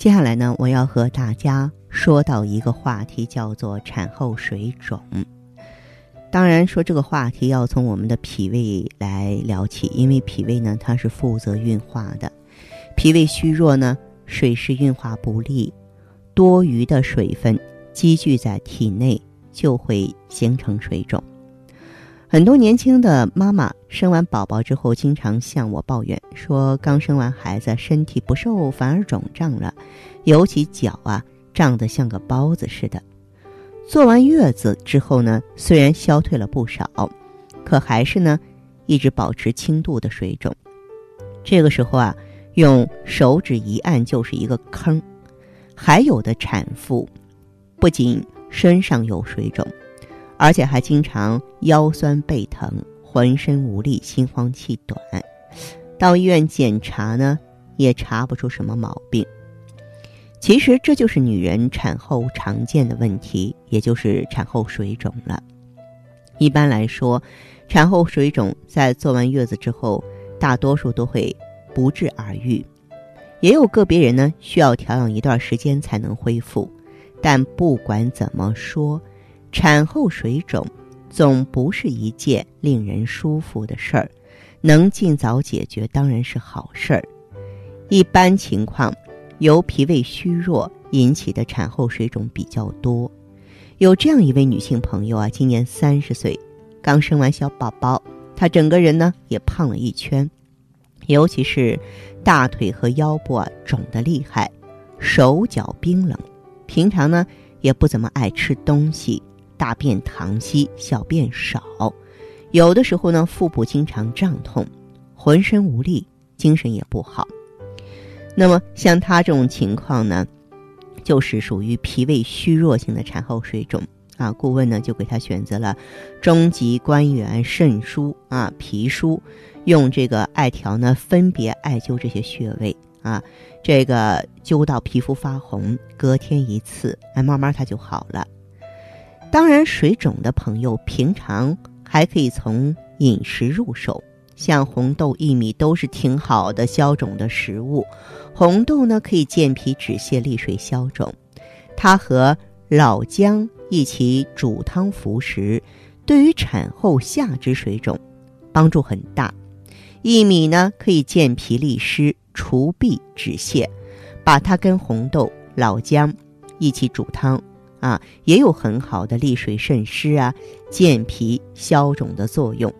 [0.00, 4.98] 接下来呢，我要和大家说到一个话题，叫做产后水肿。
[6.32, 12.32] 当然，说这个话题要从我们的脾胃来聊起，因为脾胃呢，它是负责运化的。
[12.96, 15.70] 脾胃虚弱呢，水湿运化不利，
[16.32, 17.60] 多余的水分
[17.92, 19.20] 积聚在体内，
[19.52, 21.22] 就会形成水肿。
[22.32, 29.74] 很多年轻的妈妈生完宝宝之后，经常向我抱怨说，刚生完孩子，身体不瘦，反而肿胀了，
[30.22, 33.02] 尤其脚啊胀得像个包子似的。
[33.88, 36.88] 坐完月子之后呢，虽然消退了不少，
[37.64, 38.38] 可还是呢
[38.86, 40.54] 一直保持轻度的水肿。
[41.42, 42.14] 这个时候啊，
[42.54, 45.02] 用手指一按就是一个坑。
[45.74, 47.08] 还有的产妇
[47.80, 49.66] 不仅身上有水肿。
[50.40, 54.98] 而且还经常腰酸背疼、浑身无力、心慌气短，
[55.98, 57.38] 到医院检查呢，
[57.76, 59.22] 也查不出什么毛病。
[60.40, 65.42] 其实这就是女人产后常见的问题，也就是产后水肿了。
[66.38, 67.22] 一般来说，
[67.68, 70.02] 产后水肿在坐完月子之后，
[70.38, 71.36] 大多数都会
[71.74, 72.64] 不治而愈，
[73.40, 76.66] 也有个别人呢需要调养一段时间才能恢复。
[77.20, 78.98] 但不管怎么说，
[79.52, 80.66] 产后水肿
[81.08, 84.10] 总不是一件令人舒服的事儿，
[84.60, 87.02] 能尽早解决当然是好事儿。
[87.88, 88.94] 一般情况，
[89.38, 93.10] 由脾胃虚弱引起的产后水肿比较多。
[93.78, 96.38] 有这样一位女性朋友啊，今年三十岁，
[96.80, 98.00] 刚生完小宝宝，
[98.36, 100.30] 她整个人呢也胖了一圈，
[101.06, 101.76] 尤其是
[102.22, 104.48] 大腿和腰部啊肿得厉害，
[104.98, 106.16] 手脚冰冷，
[106.66, 107.26] 平常呢
[107.62, 109.20] 也不怎么爱吃东西。
[109.60, 111.62] 大便溏稀，小便少，
[112.50, 114.66] 有的时候呢，腹部经常胀痛，
[115.14, 116.06] 浑身无力，
[116.38, 117.28] 精神也不好。
[118.34, 120.26] 那么像她这种情况呢，
[121.04, 123.82] 就是属于脾胃虚弱性的产后水肿
[124.16, 124.32] 啊。
[124.32, 125.76] 顾问呢就给她选择了
[126.22, 129.20] 中极、关元、肾腧啊、脾腧，
[129.66, 133.22] 用这个艾条呢分别艾灸这些穴位啊，
[133.62, 138.26] 这个灸到皮肤发红，隔天一次，哎，慢慢它就好了。
[139.30, 144.02] 当然，水肿的朋友平常还可以从饮食入手，
[144.34, 147.86] 像红豆、薏米都是挺好的消肿的食物。
[148.34, 151.14] 红豆呢可以健脾止泻、利水消肿，
[151.76, 152.36] 它和
[152.68, 155.62] 老姜一起煮汤服食，
[156.04, 157.96] 对于产后下肢水肿
[158.52, 159.32] 帮助很大。
[160.02, 163.64] 薏米呢可以健脾利湿、除痹止泻，
[164.24, 166.12] 把它跟红豆、老姜
[166.58, 167.40] 一起煮汤。
[167.80, 170.32] 啊，也有很好的利水渗湿啊、
[170.70, 172.72] 健脾消肿的作用，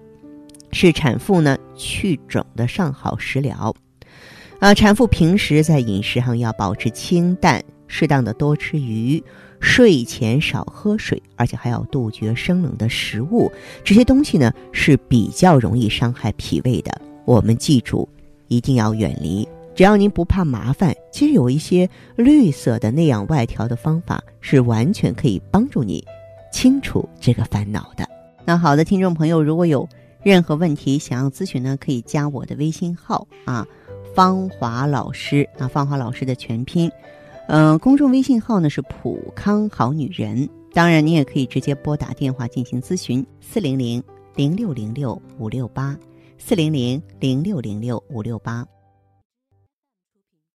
[0.72, 3.74] 是产妇呢去肿的上好食疗。
[4.60, 9.22] 啊，产妇平时在饮食上要保持清淡，适当的多吃鱼，
[9.58, 13.50] 睡前少喝水，而且还要杜绝生冷的食物。
[13.82, 16.92] 这些东西呢是比较容易伤害脾胃的，
[17.24, 18.06] 我们记住，
[18.48, 19.48] 一定要远离。
[19.80, 26.04] 只要您不怕麻烦，其实有一些绿色的内养外调的方法是完全可以帮助你
[26.52, 28.06] 清除这个烦恼的。
[28.44, 29.88] 那好的，听众朋友，如果有
[30.22, 33.66] 任何问题想要咨询呢，可以加我的微信号啊，
[34.14, 36.92] 芳华老师啊，芳华老师的全拼，
[37.48, 40.46] 嗯，公众微信号呢是普康好女人。
[40.74, 44.04] 当然，你也可以直接拨打电话进行咨询，四零零
[44.34, 45.96] 零六零六五六八，
[46.36, 48.62] 四零零零六零六五六八。